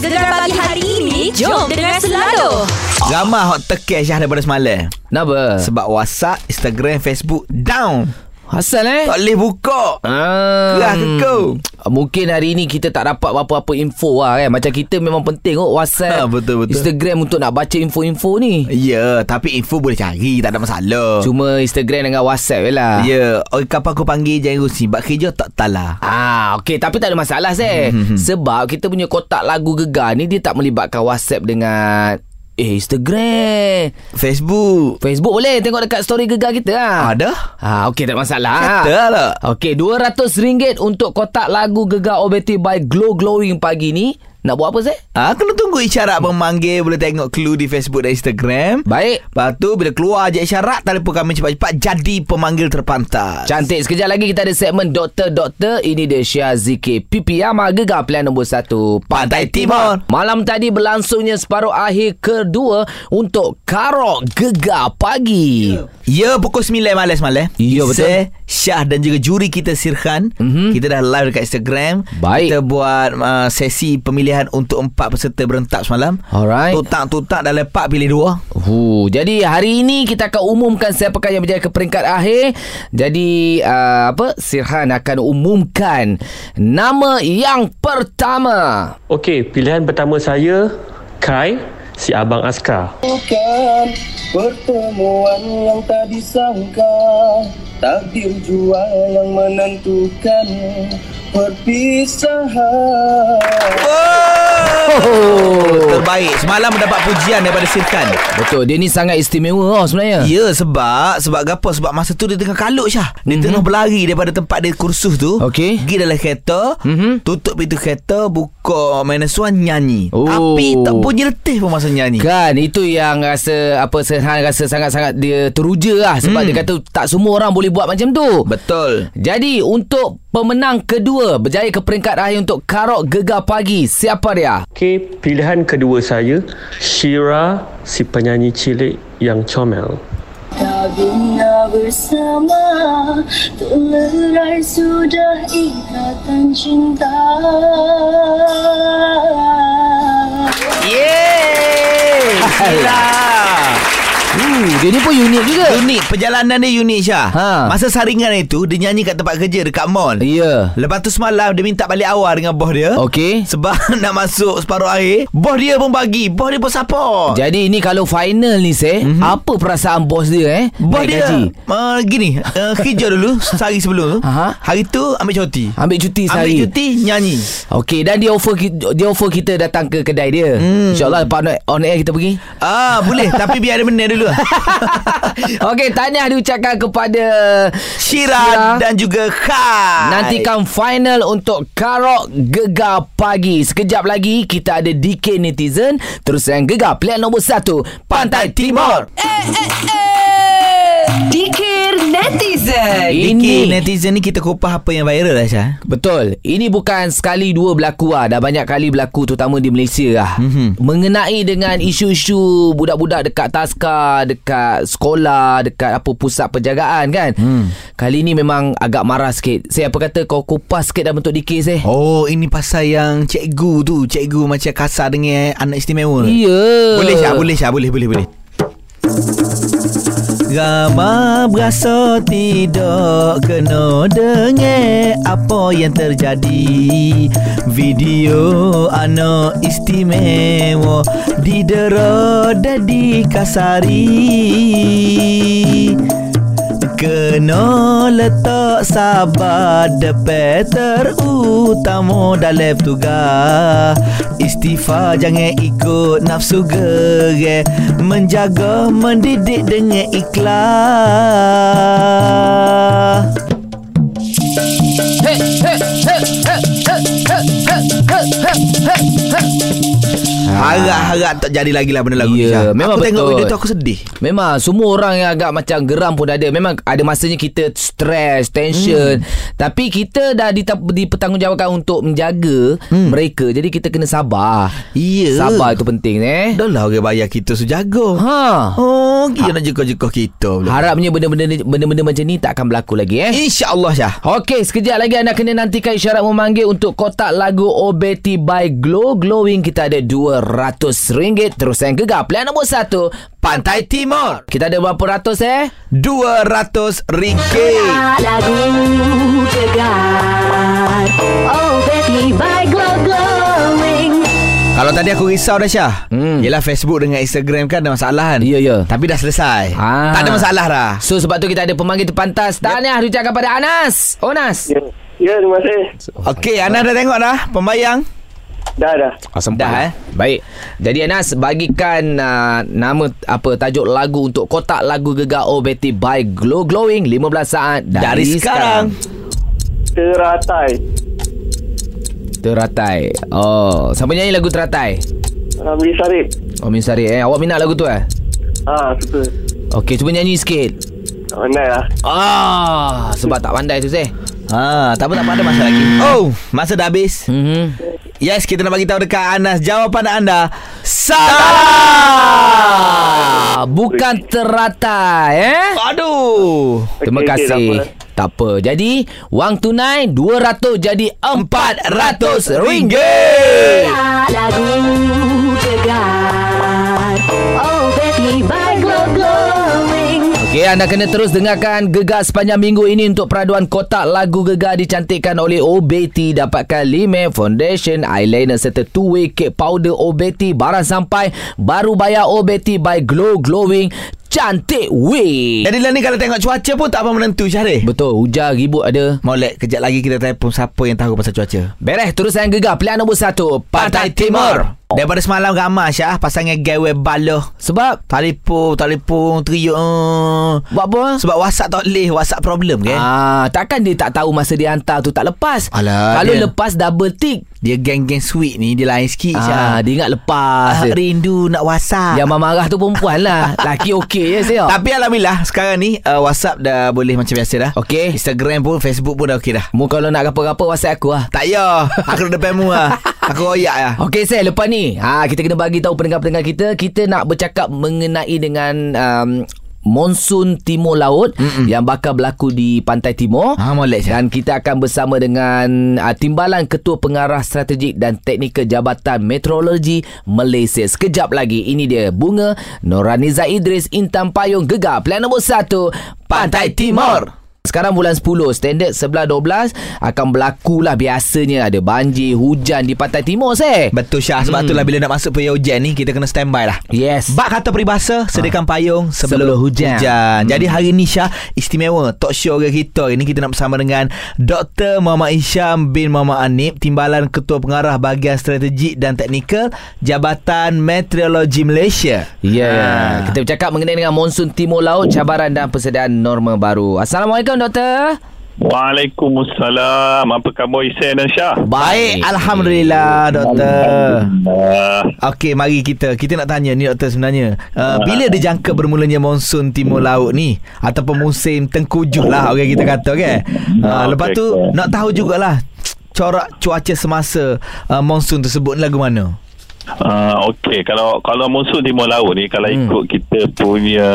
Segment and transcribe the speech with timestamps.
[0.00, 2.64] Gegar pagi hari ini Jom dengar selalu.
[3.12, 4.88] Ramai hot teke Syah daripada semalam.
[5.12, 5.60] Kenapa?
[5.60, 8.08] Sebab WhatsApp, Instagram, Facebook down
[8.50, 9.06] Asal eh?
[9.06, 9.82] Tak boleh buka.
[10.02, 11.42] Ah, Gerah ke kau?
[11.86, 14.50] Mungkin hari ni kita tak dapat apa-apa info lah kan?
[14.50, 16.74] Macam kita memang penting kot WhatsApp Ha, betul, betul.
[16.74, 18.66] Instagram untuk nak baca info-info ni.
[18.68, 21.22] Ya, tapi info boleh cari Tak ada masalah.
[21.22, 22.94] Cuma Instagram dengan WhatsApp je lah.
[23.06, 24.84] Ya, oh, kapan aku panggil jangan rusi?
[24.90, 27.94] Sebab kerja tak talah Ah, okey tapi tak ada masalah saya.
[28.18, 32.18] Sebab kita punya kotak lagu gegar ni dia tak melibatkan WhatsApp dengan
[32.60, 33.96] eh Instagram.
[34.12, 37.16] Facebook Facebook boleh tengok dekat story gegar kita ah.
[37.16, 37.30] Ada?
[37.56, 38.84] Ah, okey tak masalah.
[38.84, 44.29] Kata lah Okey, RM200 untuk kotak lagu gegar OBT by Glow Glowing pagi ni.
[44.40, 44.96] Nak buat apa saya?
[45.12, 49.20] Ah, kena tunggu isyarat memanggil Boleh tengok clue di Facebook dan Instagram Baik.
[49.26, 53.84] Lepas tu bila keluar je isyarat Telefon kami cepat-cepat Jadi pemanggil terpantas Cantik.
[53.84, 55.82] Sekejap lagi kita ada segmen Doktor-Doktor.
[55.82, 57.04] Ini dia Syah Zikir.
[57.04, 58.64] PPM Gegar pilihan nombor 1.
[59.04, 60.00] Pantai Timur.
[60.08, 65.76] Malam tadi berlangsungnya separuh akhir kedua untuk Karok Gegar Pagi.
[66.08, 68.02] Ya pukul 9 malam semalam Ya, betul.
[68.02, 70.72] Saya, Syah dan juga juri kita Sirhan Mhm.
[70.72, 72.48] Kita dah live dekat Instagram Baik.
[72.48, 76.74] Kita buat uh, sesi pemilihan Untuk empat peserta berentak semalam Alright.
[76.74, 81.62] Tutak-tutak dah lepak pilih dua Huh, jadi hari ini kita akan umumkan siapakah yang berjaya
[81.62, 82.52] ke peringkat akhir.
[82.92, 84.36] Jadi uh, apa?
[84.36, 86.20] Sirhan akan umumkan
[86.54, 88.94] nama yang pertama.
[89.08, 90.70] Okey, pilihan pertama saya
[91.20, 91.60] Kai,
[92.00, 92.96] si abang Askar.
[93.04, 93.92] Bukan
[94.32, 96.96] pertemuan yang tak disangka
[97.76, 100.46] Takdir jua yang menentukan
[101.32, 103.40] perpisahan
[104.90, 110.26] Oh, terbaik Semalam mendapat pujian daripada Sirhan Betul, dia ni sangat istimewa oh, sebenarnya.
[110.26, 113.40] Ya sebab Sebab gapo Sebab masa tu dia tengah kalut Syah Dia mm-hmm.
[113.40, 115.38] tengah berlari Daripada tempat dia kursus tu.
[115.38, 115.78] Okey.
[115.80, 117.22] Pergi dalam kereta Mhm.
[117.22, 120.26] Tutup pintu kereta Buka minus one Nyanyi Oh.
[120.26, 125.16] Tapi tak bunyi letih pun masa nyanyi Kan itu yang rasa apa Sirhan rasa sangat-sangat
[125.16, 126.48] dia teruja lah sebab Hmm.
[126.48, 128.42] dia kata tak semua orang boleh buat macam tu.
[128.44, 133.84] Betul Jadi untuk pemenang kedua berjaya ke peringkat akhir untuk Karok Gegar Pagi.
[133.84, 134.62] Siapa dia?
[134.70, 136.40] Okey, pilihan kedua saya
[136.76, 139.98] Shira, si penyanyi cilik yang comel.
[140.50, 142.58] Tabunga bersama
[143.54, 147.06] Tuk lerai sudah ikatan cinta
[150.82, 151.69] Yeay
[152.62, 153.79] Hello.
[154.62, 155.66] Dia ni pun unik juga.
[155.76, 157.48] Unik Perjalanan dia unik Syah Ha.
[157.66, 160.74] Masa saringan itu Dia nyanyi kat tempat kerja Dekat mall Ya.
[160.74, 163.46] Lepas tu semalam Dia minta balik awal dengan bos dia Okey.
[163.46, 163.72] Sebab
[164.02, 168.04] nak masuk separuh akhir Bos dia pun bagi Bos dia pun support Jadi ini kalau
[168.04, 168.82] final ni Mhm.
[169.12, 169.22] mm-hmm.
[169.22, 170.64] apa perasaan bos dia eh?
[170.74, 171.42] Bos Naik dia gaji.
[171.66, 174.56] uh, Gini uh, Kerja dulu Sehari sebelum tu Aha.
[174.58, 176.54] Hari tu ambil cuti Ambil cuti sehari.
[176.54, 177.36] Ambil cuti Nyanyi
[177.70, 178.54] Okey dan dia offer
[178.90, 180.56] dia offer kita datang ke kedai dia.
[180.56, 180.92] Hmm.
[180.92, 182.34] InsyaAllah lepas on- on air kita pergi.
[182.58, 184.26] Ah boleh Tapi biar ada benda dulu
[185.70, 187.26] Okey, tahniah diucapkan kepada
[187.98, 193.62] Syira dan juga Khai Nantikan final untuk Karok Gegar Pagi.
[193.64, 195.96] Sekejap lagi kita ada DK Netizen.
[196.26, 199.08] Terus yang Gegar pilihan nombor 1 Pantai Timur.
[201.30, 201.39] Dikir
[202.60, 206.36] Netizen Ini netizen ni kita kupas apa yang viral lah Syah Betul.
[206.44, 208.28] Ini bukan sekali dua berlaku lah.
[208.28, 210.36] Dah banyak kali berlaku terutama di Malaysia lah.
[210.36, 210.46] Mhm.
[210.50, 210.68] Mm-hmm.
[210.82, 217.30] Mengenai dengan isu-isu budak-budak dekat taska, dekat sekolah, dekat apa pusat penjagaan kan.
[217.38, 217.70] Hmm.
[217.94, 219.70] Kali ni memang agak marah sikit.
[219.70, 221.80] Saya apa kata kau kupas sikit dalam bentuk dikir saya.
[221.86, 226.98] Oh ini pasal yang cikgu tu Cikgu macam kasar dengan anak istimewa Ya.
[226.98, 228.26] Boleh Syah Boleh Syah Boleh boleh boleh
[230.50, 237.30] Rama berasa tidak kena dengar apa yang terjadi.
[237.70, 241.06] Video anak istimewa
[241.46, 242.82] didera dan
[247.00, 253.96] Kena letak sabar depan terutama dalam tugas
[254.36, 257.64] Istighfar jangan ikut nafsu gerai
[258.04, 260.60] Menjaga mendidik dengan ikhlas
[270.50, 272.74] Harap-harap tak jadi lagi lah benda lagu ni Ya, Syah.
[272.74, 273.32] memang Aku tengok betul.
[273.32, 276.46] video tu aku sedih Memang semua orang yang agak macam geram pun ada.
[276.50, 279.16] Memang ada masanya kita stres, tension.
[279.16, 279.26] Hmm.
[279.56, 283.08] Tapi kita dah ditap- dipertanggungjawabkan untuk menjaga hmm.
[283.08, 283.48] mereka.
[283.48, 284.68] Jadi kita kena sabar.
[284.92, 286.52] Ya Sabar itu penting eh.
[286.52, 288.74] Dah lah orang bayar kita sejago Ha.
[288.76, 292.94] Oh Dia nak jekah-jekah kita pula Harapnya benda-benda ni- benda-benda macam ni tak akan berlaku
[292.96, 293.32] lagi eh.
[293.32, 298.40] InsyaAllah Syah Okey, sekejap lagi anda kena nantikan isyarat memanggil untuk kotak lagu OB Betty
[298.40, 299.12] by Glow.
[299.12, 302.88] Glowing kita ada RM200 terus yang gegar pilihan nombor 1
[303.36, 304.48] Pantai Timur.
[304.48, 305.68] Kita ada berapa ratus eh?
[305.92, 307.04] RM200
[308.24, 308.56] Lagu
[309.52, 311.04] Gegar
[311.52, 312.89] Oh Betty by Glow
[314.80, 316.40] Kalau tadi aku risau dah Syah Hmm.
[316.40, 318.80] Yelah Facebook dengan Instagram kan ada masalah kan Ya, ya.
[318.82, 320.16] Tapi dah selesai Ah.
[320.16, 324.16] Tak ada masalah dah So sebab tu kita ada pemanggil terpantas Tahniah diucapkan pada Anas
[324.18, 324.80] Oh Nas Ya,
[325.20, 325.82] ya terima kasih.
[326.26, 328.00] Okey Ana dah tengok dah Pembayang
[328.72, 329.12] Dah, dah.
[329.30, 329.90] Oh, sempat Dah, eh.
[330.14, 330.40] Baik.
[330.78, 336.24] Jadi Anas bagikan uh, nama apa tajuk lagu untuk kotak lagu Gegar Oh Betty by
[336.24, 338.84] Glow Glowing 15 saat dari, Dari sekarang.
[339.90, 340.70] Teratai.
[342.40, 343.12] Teratai.
[343.28, 344.96] Oh, siapa nyanyi lagu Teratai?
[345.60, 346.26] Amri Sarip.
[346.64, 347.20] Oh Min Sari eh.
[347.20, 348.00] Awak minat lagu tu eh?
[348.64, 349.24] Ah, suka.
[349.76, 350.72] Okey, cuba nyanyi sikit.
[351.30, 351.84] Pandai lah.
[352.02, 354.08] Ah, sebab tak pandai tu seh.
[354.50, 355.84] Ha, tak apa tak apa ada masa lagi.
[356.02, 357.28] Oh, masa dah habis.
[357.30, 357.76] Mhm.
[358.20, 360.52] Yes, kita nak bagi tahu dekat Anas jawapan anda
[360.84, 361.40] salah.
[363.56, 365.72] Ah, bukan Teratai eh?
[365.88, 366.84] Aduh.
[367.00, 367.80] Terima Okey, okey, kasih.
[367.80, 368.60] tak Tak apa.
[368.60, 373.88] Jadi, wang tunai 200 jadi 400 ringgit.
[374.28, 374.68] Lagu
[375.64, 377.16] Gegar
[377.56, 379.59] Oh Betty by Glow Glowing
[380.50, 385.38] Okey, anda kena terus dengarkan Gegar sepanjang minggu ini untuk peraduan kotak lagu Gegar dicantikkan
[385.38, 386.34] oleh OBT.
[386.34, 390.58] Dapatkan Lime Foundation, eyeliner serta two-way cake powder OBT.
[390.58, 393.94] Barang sampai, baru bayar OBT by Glow Glowing.
[394.26, 395.62] Cantik weh.
[395.62, 397.86] Jadi lah ni kalau tengok cuaca pun tak apa menentu Syahril.
[397.86, 399.22] Betul, hujan ribut ada.
[399.22, 401.78] Molek, kejap lagi kita telefon siapa yang tahu pasal cuaca.
[401.78, 402.74] Beres, terus yang Gegar.
[402.74, 404.79] Pilihan nombor satu, Pantai Timur.
[404.90, 410.58] Daripada semalam ramai Syah Pasangan gawe baloh Sebab, Telefon Telefon Teriuk uh.
[410.66, 411.02] buat apa?
[411.16, 414.98] Sebab WhatsApp tak boleh WhatsApp problem kan Ah, takkan dia tak tahu masa dia hantar
[414.98, 415.70] tu tak lepas.
[415.70, 417.46] Alah, Kalau dia- lepas double tick.
[417.60, 420.74] Dia geng-geng sweet ni Dia lain sikit Ah, Syah dia ingat lepas.
[420.74, 420.90] ah, je.
[420.90, 423.54] Rindu nak WhatsApp Yang marah tu perempuan lah.
[423.66, 424.64] Laki okey je saya.
[424.66, 428.16] Tapi Alhamdulillah Sekarang ni uh, WhatsApp dah boleh macam biasa dah Okey.
[428.16, 431.28] Instagram pun Facebook pun dah okey dah Mu kalau nak apa-apa WhatsApp aku lah.
[431.28, 432.96] Tak payah Aku duduk depanmu lah
[433.30, 437.06] Aku royak lah Okey saya lepas ni ha, Kita kena bagi tahu pendengar-pendengar kita Kita
[437.06, 439.30] nak bercakap mengenai dengan um,
[439.80, 441.64] Monsun Timur Laut Mm-mm.
[441.64, 444.04] Yang bakal berlaku di Pantai Timur Ha, molek.
[444.04, 450.84] Dan kita akan bersama dengan uh, Timbalan Ketua Pengarah Strategik dan Teknikal Jabatan Meteorologi Malaysia
[450.84, 452.52] Sekejap lagi Ini dia Bunga
[452.84, 455.64] Noraniza Idris Intan Payung Gegar Pilihan nombor 1
[456.28, 458.24] Pantai Timur sekarang bulan 10
[458.56, 464.64] Standard 11-12 Akan berlakulah biasanya Ada banjir Hujan di Pantai Timur seh Betul Syah Sebab
[464.64, 464.68] Hmm.
[464.68, 468.24] itulah bila nak masuk period hujan ni Kita kena standby lah Yes Bak kata peribahasa
[468.28, 469.96] Sediakan payung sebelum, Sebelum hujan.
[470.00, 470.40] hujan.
[470.48, 475.04] Jadi hari ni Syah Istimewa Talk show kita Ini kita nak bersama dengan Dr.
[475.04, 479.68] Muhammad Isham bin Muhammad Anip Timbalan Ketua Pengarah Bahagian Strategik dan Teknikal
[480.00, 482.72] Jabatan Meteorologi Malaysia Ya yeah.
[482.80, 483.16] Ah.
[483.28, 488.20] Kita bercakap mengenai dengan monsun Timur Laut Cabaran dan persediaan norma baru Assalamualaikum doktor
[488.60, 490.28] Waalaikumsalam.
[490.28, 491.56] Apa khabar Isen dan Syah?
[491.64, 495.00] Baik Alhamdulillah Doktor Uh,
[495.32, 497.56] Okey, mari kita kita nak tanya ni doktor sebenarnya.
[497.72, 503.10] Uh, bila dijangka bermulanya monsun timur laut ni ataupun musim tengkujuh lah orang kita kata
[503.16, 503.36] kan.
[503.80, 504.44] Uh, lepas tu
[504.76, 505.64] nak tahu jugalah
[506.12, 507.56] corak cuaca semasa
[507.88, 509.40] uh, monsun tersebut ni lagu mana?
[509.88, 512.86] Uh, Okey, kalau kalau monsun Timur Laut ni kalau Hmm.
[512.86, 514.08] ikut kita punya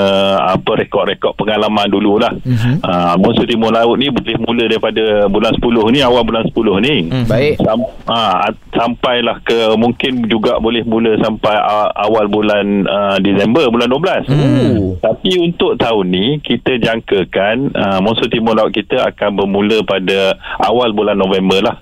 [0.45, 2.31] apa rekod-rekod pengalaman dululah.
[2.45, 2.81] Mhm.
[2.86, 7.10] Uh, monsun Timur Laut ni boleh mula daripada bulan 10 ni, awal bulan 10 ni.
[7.10, 7.25] Mhm.
[7.27, 13.67] Baik Sam, ah, sampailah ke mungkin juga boleh mula sampai uh, awal bulan uh, Disember
[13.72, 14.24] bulan 12.
[14.29, 15.00] Hmm.
[15.01, 20.91] Tapi untuk tahun ni kita jangkakan uh, monsun timur laut kita akan bermula pada awal
[20.93, 21.77] bulan November lah.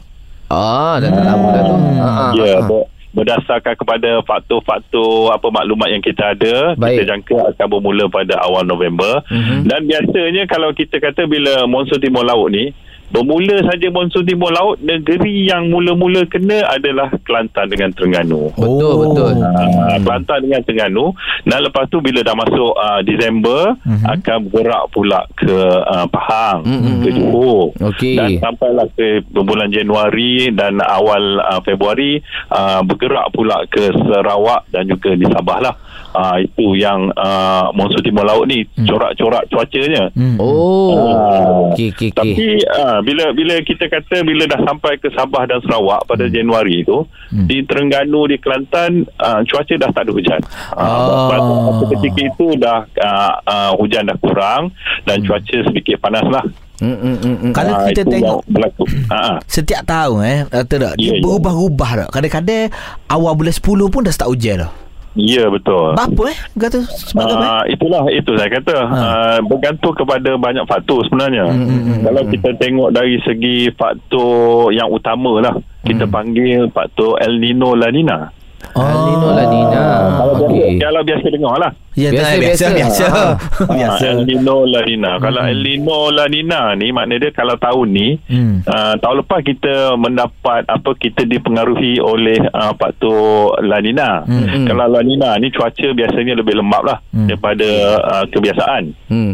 [0.54, 2.84] Ah, dah tak lama dah tu ah, Ya, ah, ah.
[3.14, 7.02] Ber- berdasarkan kepada faktor-faktor apa maklumat yang kita ada, Baik.
[7.02, 9.22] kita jangka akan bermula pada awal November.
[9.32, 9.70] Mhm.
[9.70, 12.74] Dan biasanya kalau kita kata bila monsun timur laut ni
[13.14, 18.98] Bermula saja monsun timur laut Negeri yang mula-mula kena adalah Kelantan dengan Terengganu Betul Oh.
[19.06, 24.06] betul Uh, Kelantan dengan Terengganu dan lepas tu bila dah masuk uh, Disember Mhm.
[24.10, 26.96] akan bergerak pula ke uh, Pahang Mhm.
[27.00, 28.18] ke Johor Okey.
[28.18, 32.18] dan sampailah ke bulan Januari dan awal uh, Februari
[32.50, 35.76] uh, bergerak pula ke Sarawak dan juga di Sabah lah
[36.14, 40.38] uh, itu yang uh, monsun timur laut ni corak-corak cuacanya Hmm.
[40.38, 45.44] Oh Okey okey okey tapi uh, bila bila kita kata bila dah sampai ke Sabah
[45.44, 46.32] dan Sarawak pada Hmm.
[46.32, 50.42] Januari itu di Terengganu di Kelantan uh, cuaca dah tak ada hujan.
[50.74, 51.30] Oh.
[51.30, 54.70] Uh, ketika itu dah uh, uh, hujan dah kurang
[55.04, 56.46] dan cuaca sedikit panas lah.
[56.78, 57.52] Mm, mm, mm, mm.
[57.54, 58.84] Kalau Ah, kita tengok berlaku.
[59.08, 59.34] Ha, ha.
[59.46, 61.22] Setiap tahun eh tak Dia Ya, ya.
[61.22, 62.74] berubah-ubah tak Kadang-kadang
[63.08, 64.72] Awal bulan 10 pun dah start hujan dah
[65.14, 65.94] Ya betul.
[65.94, 67.46] Apa eh Kata sebab apa eh?
[67.46, 68.98] Uh, itulah itu saya kata Ha.
[68.98, 71.46] uh, bergantung kepada banyak faktor sebenarnya.
[71.48, 75.54] Hmm, hmm, hmm, Kalau kita tengok dari segi faktor yang utama lah
[75.84, 76.14] kita Hmm.
[76.14, 78.34] panggil faktor El Nino La Nina.
[78.74, 79.84] El Nino La Nina.
[80.14, 80.72] Kalau biasa, Okey.
[80.80, 81.72] kalau biasa dengar lah.
[81.94, 83.06] Ya, Biasa, biasa, biasa, biasa.
[83.06, 83.06] biasa.
[83.06, 83.32] Ah,
[83.78, 84.04] biasa.
[84.08, 85.12] El Nino La Nina.
[85.20, 88.64] Kalau El Nino La Nina ni maknanya dia kalau tahun ni Hmm.
[88.64, 93.22] uh, tahun lepas kita mendapat apa kita dipengaruhi oleh uh, faktor
[93.62, 94.24] La Nina.
[94.24, 94.66] Hmm.
[94.66, 97.30] Kalau La Nina ni cuaca biasanya lebih lembap lah Hmm.
[97.30, 97.70] daripada
[98.02, 98.84] uh, kebiasaan.
[99.08, 99.34] Hmm.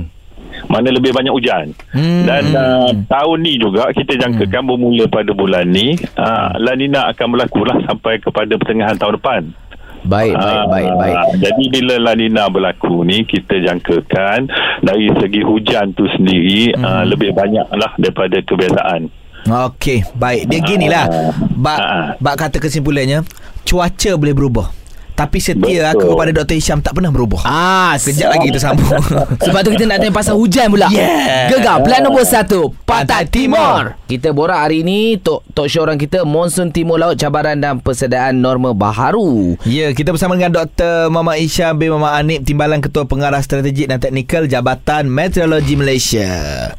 [0.68, 1.72] Mana lebih banyak hujan.
[1.96, 2.28] Hmm.
[2.28, 7.28] Dan uh, tahun ni juga kita jangkakan bermula pada bulan ni uh, La Nina akan
[7.32, 9.42] berlaku lah sampai kepada pertengahan tahun depan.
[10.00, 11.18] Baik, baik, Ah, baik, baik.
[11.44, 14.48] Jadi bila La Nina berlaku ni kita jangkakan
[14.80, 16.84] dari segi hujan tu sendiri hmm.
[16.84, 19.12] uh, lebih banyak lah daripada kebiasaan.
[19.48, 20.52] Okey, baik.
[20.52, 21.06] Dia ginilah.
[21.56, 22.08] Bak Ah.
[22.20, 23.24] bak kata kesimpulannya,
[23.64, 24.68] cuaca boleh berubah.
[25.20, 25.92] Tapi setia Betul.
[25.92, 26.56] aku kepada Dr.
[26.56, 27.44] Hisham tak pernah berubah.
[27.44, 29.04] Ah, Kejap lagi kita sambung.
[29.44, 30.88] Sebab tu kita nak tanya pasal hujan pula.
[30.88, 31.52] Yeah.
[31.52, 32.72] Gegar plan nombor satu.
[32.88, 33.99] Pantai Pantai Timur.
[34.10, 38.42] Kita borak hari ni talk, talk show orang kita Monsun Timur Laut cabaran dan persediaan
[38.42, 39.54] norma baharu.
[39.70, 41.14] Ya, kita bersama dengan Dr.
[41.14, 46.26] Muhammad Isyam bin Muhammad Anip, Timbalan Ketua Pengarah Strategik dan Teknikal Jabatan Meteorologi Malaysia.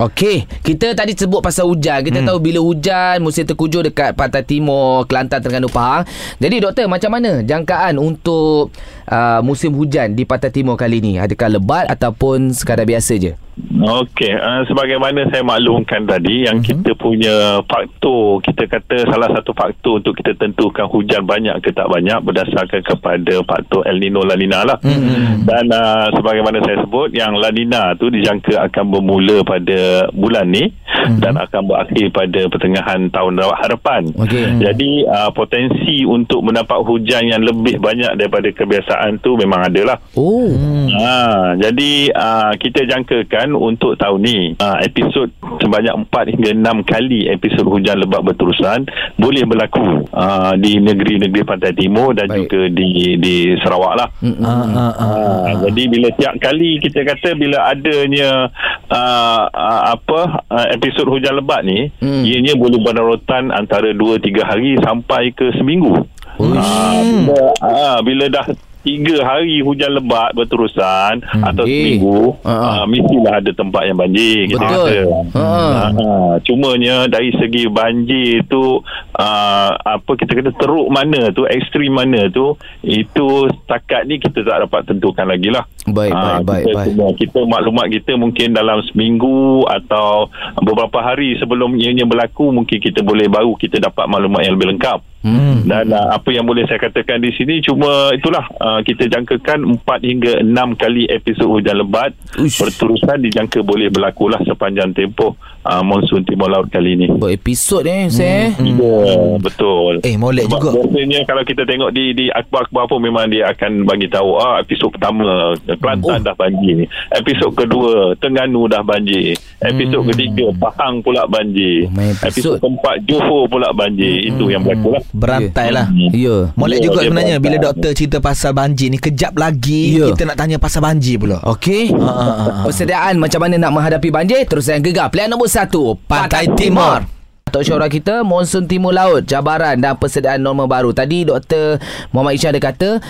[0.03, 2.03] Okey, kita tadi sebut pasal hujan.
[2.03, 2.35] Kita hmm.
[2.35, 6.11] tahu bila hujan musim terkujur dekat Pantai Timur, Kelantan, Terengganu, Pahang.
[6.43, 8.75] Jadi doktor, macam mana jangkaan untuk
[9.07, 11.15] uh, musim hujan di Pantai Timur kali ni?
[11.15, 13.39] Adakah lebat ataupun sekadar biasa je?
[13.81, 16.69] Okey, uh, sebagaimana saya maklumkan tadi yang uh-huh.
[16.69, 21.89] kita punya faktor, kita kata salah satu faktor untuk kita tentukan hujan banyak ke tak
[21.89, 24.79] banyak berdasarkan kepada faktor El Nino La Nina lah.
[24.85, 25.45] Uh-huh.
[25.49, 30.69] Dan uh, sebagaimana saya sebut yang La Nina tu dijangka akan bermula pada bulan ni
[30.69, 31.17] uh-huh.
[31.19, 34.03] dan akan berakhir pada pertengahan tahun hadapan.
[34.15, 34.61] Okey.
[34.61, 39.99] Jadi uh, potensi untuk mendapat hujan yang lebih banyak daripada kebiasaan tu memang ada lah.
[40.19, 40.53] Oh.
[40.91, 47.21] Ha, jadi uh, kita jangkakan untuk tahun ni uh, episod sebanyak 4 hingga 6 kali
[47.29, 48.85] episod hujan lebat berterusan
[49.17, 52.49] boleh berlaku uh, di negeri-negeri pantai timur dan Baik.
[52.49, 54.09] juga di di Sarawak lah.
[54.21, 54.45] Mm-mm.
[54.45, 55.39] Ah, ah, ah.
[55.49, 58.53] Ha, jadi bila tiap kali kita kata bila adanya
[58.89, 62.25] uh, uh, apa uh, episod hujan lebat ni Hmm.
[62.25, 66.05] ianya boleh berdarutan antara 2 3 hari sampai ke seminggu.
[66.41, 68.47] Ah, bila, ah, bila dah
[68.81, 71.45] tiga hari hujan lebat berterusan hmm.
[71.45, 71.73] atau Eh.
[71.73, 72.83] seminggu ah.
[72.83, 74.89] uh, mestilah ada tempat yang banjir kita Betul.
[74.89, 74.97] kata.
[75.37, 75.47] Ha.
[75.91, 78.81] Ah, cumanya dari segi banjir tu
[79.17, 84.65] uh, apa kita kata teruk mana tu ekstrim mana tu itu setakat ni kita tak
[84.65, 86.89] dapat tentukan lagi lah Baik, Ah, baik, baik, kita, baik.
[86.93, 90.29] Cuma, kita maklumat kita mungkin dalam seminggu atau
[90.61, 95.01] beberapa hari sebelum ianya berlaku mungkin kita boleh baru kita dapat maklumat yang lebih lengkap
[95.21, 95.69] Hmm.
[95.69, 100.09] dan uh, apa yang boleh saya katakan di sini cuma itulah uh, kita jangkakan 4
[100.09, 102.63] hingga 6 kali episod hujan lebat Uish.
[102.63, 107.07] berterusan dijangka boleh berlakulah sepanjang tempoh uh, monsun timur laut kali ini.
[107.11, 108.53] Berepisod eh, saya.
[108.57, 108.77] Hmm.
[108.81, 110.01] Ya, betul.
[110.05, 110.71] Eh, molek Sebab juga.
[110.81, 114.89] Biasanya kalau kita tengok di di akhbar-akhbar pun memang dia akan bagi tahu ah episod
[114.93, 116.25] pertama Kelantan oh.
[116.33, 116.87] dah banjir.
[117.13, 119.37] Episod kedua Terengganu dah banjir.
[119.61, 120.11] Episod hmm.
[120.15, 121.89] ketiga Pahang pula banjir.
[121.89, 122.29] Oh, episod.
[122.29, 124.25] episod keempat Johor pula banjir.
[124.25, 124.29] Hmm.
[124.35, 125.03] Itu yang berlaku lah.
[125.13, 125.87] Berantai lah.
[126.13, 126.53] Ya.
[126.57, 127.45] Molek Ya, juga sebenarnya berantai.
[127.45, 130.07] bila doktor cerita pasal banjir ni kejap lagi Ya.
[130.15, 131.43] kita nak tanya pasal banjir pula.
[131.45, 131.93] Okey.
[131.93, 132.65] Ah, ah, ah.
[132.65, 134.47] Persediaan macam mana nak menghadapi banjir?
[134.49, 135.11] Terus yang gegar.
[135.11, 135.99] Pilihan nombor satu.
[136.07, 137.03] Pantai Timur.
[137.51, 141.83] Show orang kita Monsun Timur Laut Cabaran dan persediaan norma baru Tadi Dr.
[142.15, 143.03] Muhammad Isyan ada kata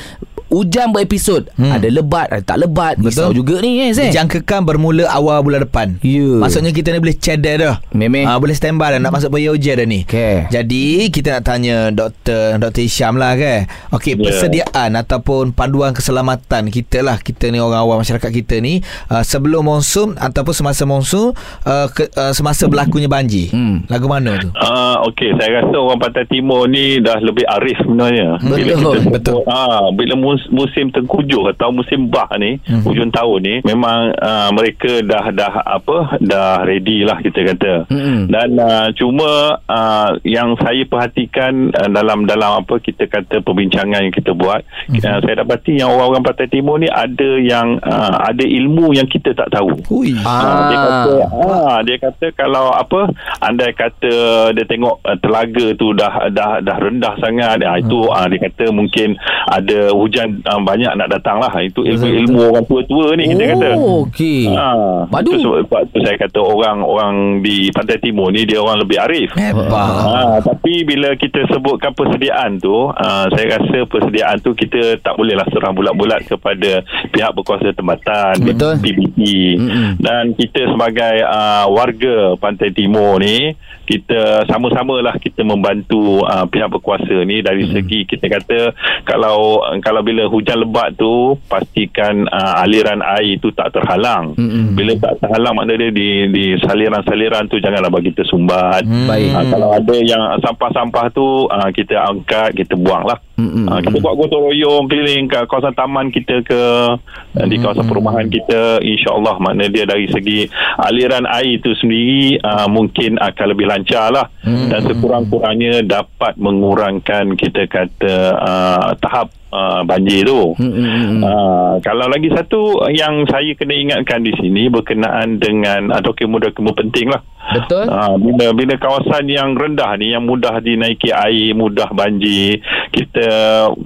[0.51, 1.71] Hujan berepisod hmm.
[1.71, 5.89] Ada lebat Ada tak lebat Risau juga ni eh Zek Dijangkakan bermula awal bulan depan.
[6.03, 6.43] Ya.
[6.43, 7.75] Maksudnya kita ni boleh cedek dah.
[7.95, 8.27] Memang.
[8.27, 10.01] Ah, boleh standby dah nak masuk periode hujan dah ni.
[10.03, 10.51] Okey.
[10.51, 12.59] Jadi kita nak tanya Dr.
[12.59, 12.83] Dr.
[12.83, 13.71] Hisham lah kan.
[13.95, 14.27] Okey, Ya.
[14.27, 17.23] persediaan ataupun panduan keselamatan kita lah.
[17.23, 21.33] Kita ni orang awam masyarakat kita ni uh, sebelum monsun ataupun semasa monsun
[21.65, 23.53] uh, ke, uh, semasa berlakunya banjir.
[23.55, 23.87] Hmm.
[23.87, 24.51] Lagu mana tu?
[24.59, 28.41] Ah okey saya rasa orang Pantai Timur ni dah lebih arif sebenarnya.
[28.41, 29.37] Betul, kita betul.
[29.47, 32.83] Ah bila mus, musim tengkujuh atau musim bah ni Mhm.
[32.83, 37.73] hujung tahun ni memang ah, mereka dah dah apa dah ready lah kita kata.
[37.91, 38.21] Mhm.
[38.29, 39.31] Dan ah, cuma
[39.67, 44.63] ah, yang saya perhatikan ah, dalam dalam apa kita kata perbincangan yang kita buat
[45.03, 49.35] ah, saya dapati yang orang-orang Pantai Timur ni ada yang ah, ada ilmu yang kita
[49.35, 49.75] tak tahu.
[49.91, 50.15] Hui.
[50.23, 50.69] Ah.
[50.71, 54.13] Dia kata ah dia kata kalau apa andai kata
[54.53, 58.71] dia tengok uh, telaga tu dah dah dah rendah sangat ah itu ah dia kata
[58.71, 59.17] mungkin
[59.47, 64.07] ada hujan uh, banyak nak datang lah itu ilmu-ilmu orang tua-tua ni kita kata Oh,
[64.07, 64.51] okey.
[64.51, 64.69] Ha,
[65.09, 65.31] Padu.
[65.33, 69.31] itu sebab, tu saya kata orang-orang di Pantai Timur ni dia orang lebih arif.
[69.35, 69.71] Hebat.
[69.71, 75.47] Ha, tapi bila kita sebutkan persediaan tu, uh, saya rasa persediaan tu kita tak bolehlah
[75.49, 78.75] serah bulat-bulat kepada pihak berkuasa tempatan, Betul.
[78.81, 79.21] PBT.
[79.57, 79.89] Mm-mm.
[79.99, 83.55] Dan kita sebagai uh, warga Pantai Timur ni,
[83.91, 88.61] kita sama-samalah kita membantu uh, pihak berkuasa ni dari segi kita kata
[89.03, 94.39] kalau kalau bila hujan lebat tu pastikan uh, aliran air tu tak terhalang.
[94.39, 94.79] Mm-mm.
[94.79, 98.87] Bila tak terhalang maknanya dia di di saliran-saliran tu janganlah bagi tersumbat.
[98.87, 99.11] Hmm.
[99.11, 99.31] Baik.
[99.35, 103.19] Uh, kalau ada yang sampah-sampah tu uh, kita angkat, kita buanglah.
[103.41, 103.65] Mm-mm.
[103.73, 106.63] Uh, kita buat gotong royong keliling ke kawasan taman kita ke
[107.41, 110.45] uh, di kawasan perumahan kita insya-Allah makna dia dari segi
[110.77, 114.29] aliran air itu sendiri uh, mungkin akan lebih lancar lah.
[114.45, 120.55] Dan sekurang-kurangnya dapat mengurangkan kita kata uh, tahap uh, banjir tu.
[120.57, 121.21] Mm-mm.
[121.23, 127.11] Uh, kalau lagi satu yang saya kena ingatkan di sini berkenaan dengan uh, dokumen-dokumen penting
[127.11, 127.23] lah.
[127.51, 127.91] Betul?
[127.91, 132.63] Uh, bila bila kawasan yang rendah ni yang mudah dinaiki air, mudah banjir,
[132.95, 133.27] kita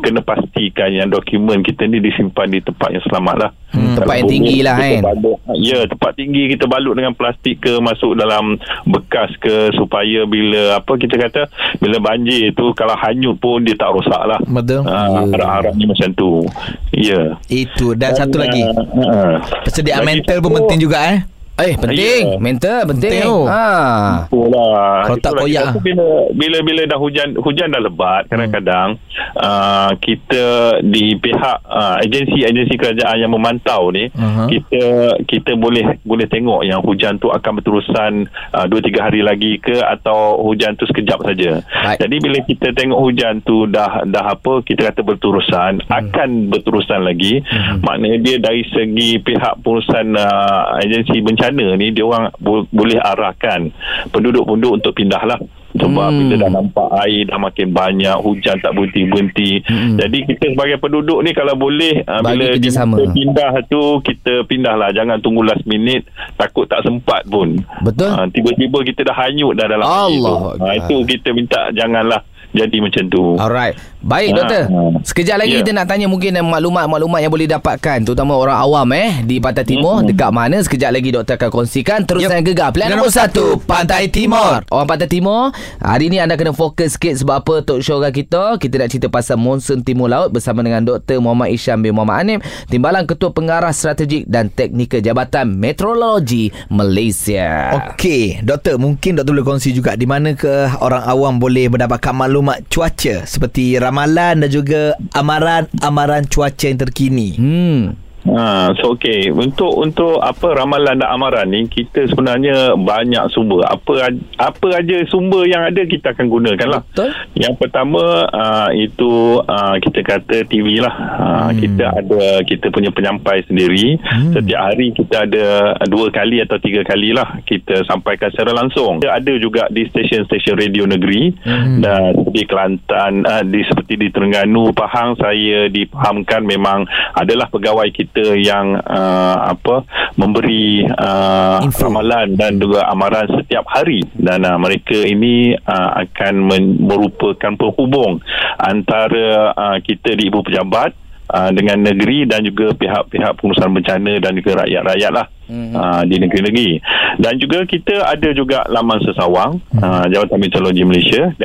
[0.05, 3.51] kena pastikan yang dokumen kita ni disimpan di tempat yang selamat lah.
[3.75, 5.03] Hmm, tempat yang tinggi lah, kan?
[5.03, 8.55] balut, ya, tempat tinggi kita balut dengan plastik ke masuk dalam
[8.87, 11.43] bekas ke supaya bila apa kita kata
[11.83, 14.39] bila banjir tu kalau hanyut pun dia tak rosak lah.
[14.47, 14.87] Betul.
[14.87, 16.47] Uh, harap-harapnya macam tu.
[16.95, 17.35] Ya.
[17.51, 18.63] Itu dan satu lagi.
[18.63, 19.33] uh, uh,
[19.67, 21.34] Persediaan lagi mental pun penting juga eh.
[21.55, 22.35] Eh, penting.
[22.35, 22.43] Ya.
[22.43, 23.15] Mental penting.
[23.15, 23.47] Penting, oh.
[23.47, 24.27] Ha.
[24.27, 25.07] Itulah.
[25.07, 25.43] Kalau tak Itulah.
[25.47, 25.67] koyak.
[25.71, 28.99] Kita Bila bila bila dah hujan hujan dah lebat kadang-kadang
[29.39, 30.45] uh, kita
[30.83, 34.51] di pihak uh, agensi-agensi kerajaan yang memantau ni Aha.
[34.51, 34.83] kita
[35.31, 39.79] kita boleh boleh tengok yang hujan tu akan berterusan uh, 2 3 hari lagi ke
[39.79, 41.63] atau hujan tu sekejap saja.
[41.63, 42.03] Baik.
[42.03, 47.39] Jadi bila kita tengok hujan tu dah dah apa kita kata berterusan akan berterusan lagi
[47.87, 53.69] maknanya dia dari segi pihak pengurusan uh, agensi bencana ni dia orang bo- boleh arahkan
[54.09, 55.41] penduduk-penduduk untuk pindah lah
[55.75, 56.19] sebab Hmm.
[56.23, 59.99] bila dah nampak air dah makin banyak hujan tak berhenti-berhenti Hmm.
[59.99, 62.95] jadi kita sebagai penduduk ni kalau boleh uh, Bagi bila kerjasama.
[62.95, 68.07] kita pindah tu kita pindah lah jangan tunggu last minute takut tak sempat pun Betul.
[68.09, 70.23] Ah, tiba-tiba kita dah hanyut dah dalam air tu.
[70.23, 70.75] Allah Ah, Akbar.
[70.79, 72.23] itu kita minta janganlah
[72.55, 73.75] jadi macam tu Alright.
[74.05, 74.63] Baik Ha, doktor.
[74.69, 74.81] ha.
[75.01, 75.59] Sekejap lagi Ya.
[75.65, 80.01] kita nak tanya mungkin maklumat-maklumat yang boleh dapatkan terutama orang awam eh di Pantai Timur
[80.01, 80.07] Hmm.
[80.07, 82.29] dekat mana sekejap lagi doktor akan kongsikan terus Yep.
[82.29, 84.61] dengan gegar pilihan nombor nombor satu satu, Pantai Timur.
[84.69, 88.75] Orang Pantai Timur Hari ni anda kena fokus sikit Sebab apa Talk show kita Kita
[88.77, 91.19] nak cerita pasal Monsun Timur Laut Bersama dengan Dr.
[91.19, 98.41] Muhammad Isyam bin Muhammad Anim Timbalan Ketua Pengarah Strategik Dan Teknikal Jabatan Meteorologi Malaysia Okey,
[98.41, 103.25] doktor, mungkin doktor boleh kongsi juga di mana ke orang awam boleh mendapatkan maklumat cuaca
[103.25, 107.39] seperti ramalan dan juga amaran-amaran cuaca yang terkini.
[107.39, 113.67] Hmm Ha, so okey untuk untuk apa ramalan dan amaran ni kita sebenarnya banyak sumber.
[113.69, 114.09] Apa
[114.41, 116.83] apa aja sumber yang ada kita akan gunakan lah.
[116.89, 117.11] Betul.
[117.37, 120.95] yang pertama uh, itu uh, kita kata TV lah.
[120.95, 121.61] Uh, Hmm.
[121.61, 124.01] kita ada kita punya penyampai sendiri.
[124.33, 129.05] Setiap hari kita ada dua kali atau tiga kali lah kita sampaikan secara langsung.
[129.05, 131.37] Kita ada juga di stesen-stesen radio negeri.
[131.45, 131.81] Hmm.
[131.85, 138.14] dan seperti Kelantan uh, di seperti di Terengganu Pahang saya dipahamkan memang adalah pegawai kita
[138.23, 139.83] yang uh, apa
[140.15, 141.91] memberi uh, Info.
[141.91, 148.23] ramalan dan juga amaran setiap hari dan uh, mereka ini uh, akan men- merupakan penghubung
[148.61, 151.04] antara uh, kita di ibu pejabat
[151.35, 155.77] uh, dengan negeri dan juga pihak-pihak pengurusan bencana dan juga rakyat-rakyat lah Mhm.
[155.77, 156.81] uh, di negeri-negeri
[157.19, 161.37] dan juga kita ada juga laman sesawang uh, Jabatan Meteorologi Malaysia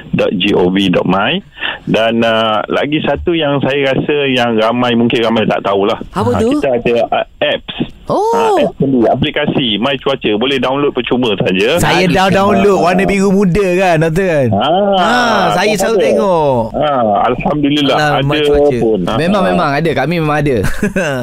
[0.00, 1.32] www.met.gov.my
[1.86, 6.00] dan uh, lagi satu yang saya rasa yang ramai mungkin ramai tak tahulah.
[6.10, 6.56] Apa Ah, tu?
[6.56, 7.76] kita ada uh, apps
[8.10, 8.58] Oh.
[8.74, 13.96] Sendiri, aplikasi My Cuaca boleh download percuma saja Saya dah download warna biru muda kan,
[14.00, 14.46] doktor kan?
[14.52, 16.04] Ah, Ah, saya selalu ada.
[16.04, 16.58] tengok.
[16.72, 18.76] Ah, Alhamdulillah Alah, ada My Cuaca.
[18.76, 18.98] pun.
[19.04, 19.48] Ah, Memang ah.
[19.48, 20.56] memang ada Kami memang ada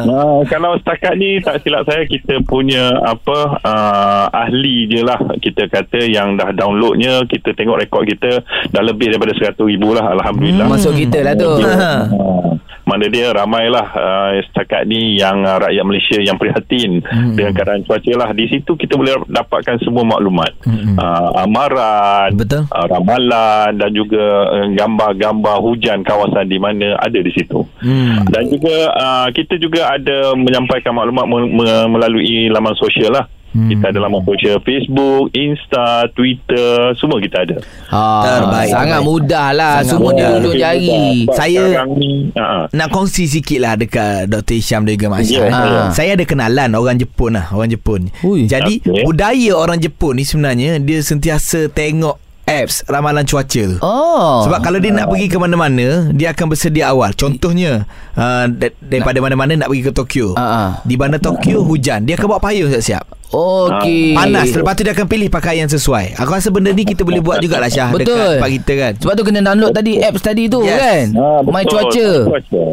[0.07, 5.67] Uh, kalau setakat ni tak silap saya kita punya apa uh, ahli je lah kita
[5.67, 10.65] kata yang dah downloadnya kita tengok rekod kita dah lebih daripada 100 ribu lah Alhamdulillah.
[10.65, 12.55] Masuk kita lah tu Uh,
[12.87, 17.33] mana dia ramailah uh, setakat ni yang uh, rakyat Malaysia yang prihatin hmm.
[17.33, 20.95] dengan keadaan cuaca lah di situ kita boleh dapatkan semua maklumat hmm.
[20.97, 22.69] uh, amaran Betul.
[22.69, 28.25] uh, ramalan dan juga uh, gambar-gambar hujan kawasan di mana ada di situ Hmm.
[28.29, 33.25] dan juga uh, kita juga ada menyampaikan maklumat me- me- melalui laman sosial lah
[33.57, 33.69] Hmm.
[33.69, 37.57] Kita ada laman sosial Facebook, Insta, Twitter, semua kita ada.
[37.89, 40.29] Ah, Terbaik, Sangat mudah lah Sangat Semua mudah.
[40.37, 44.53] duduk jari Saya- sekarang ni, uh, Nak kongsi sikit lah dekat Dr.
[44.53, 45.33] Isham dan juga Mak Aisyah.
[45.33, 45.65] Ya, eh.
[45.67, 45.81] ya.
[45.89, 47.49] Saya ada kenalan orang Jepun lah.
[47.49, 48.13] Orang Jepun.
[48.21, 48.45] Ui.
[48.45, 49.01] Jadi Okey.
[49.01, 53.75] budaya orang Jepun ni sebenarnya dia sentiasa tengok apps ramalan cuaca tu.
[53.81, 58.71] Oh Sebab kalau dia nak pergi ke mana-mana Dia akan bersedia awal Contohnya uh, da-
[58.79, 60.69] Daripada mana-mana nak pergi ke Tokyo Ah, ah.
[60.81, 65.05] Di bandar Tokyo hujan Dia akan bawa payung siap-siap Okey Panas Lepas tu dia akan
[65.05, 68.15] pilih pakaian sesuai Aku rasa benda ni kita boleh buat jugalah Syah Betul.
[68.15, 70.77] Dekat tempat kita kan Sebab tu kena download tadi Apps tadi tu Yes.
[70.77, 71.51] kan Ah, betul.
[71.51, 72.07] My cuaca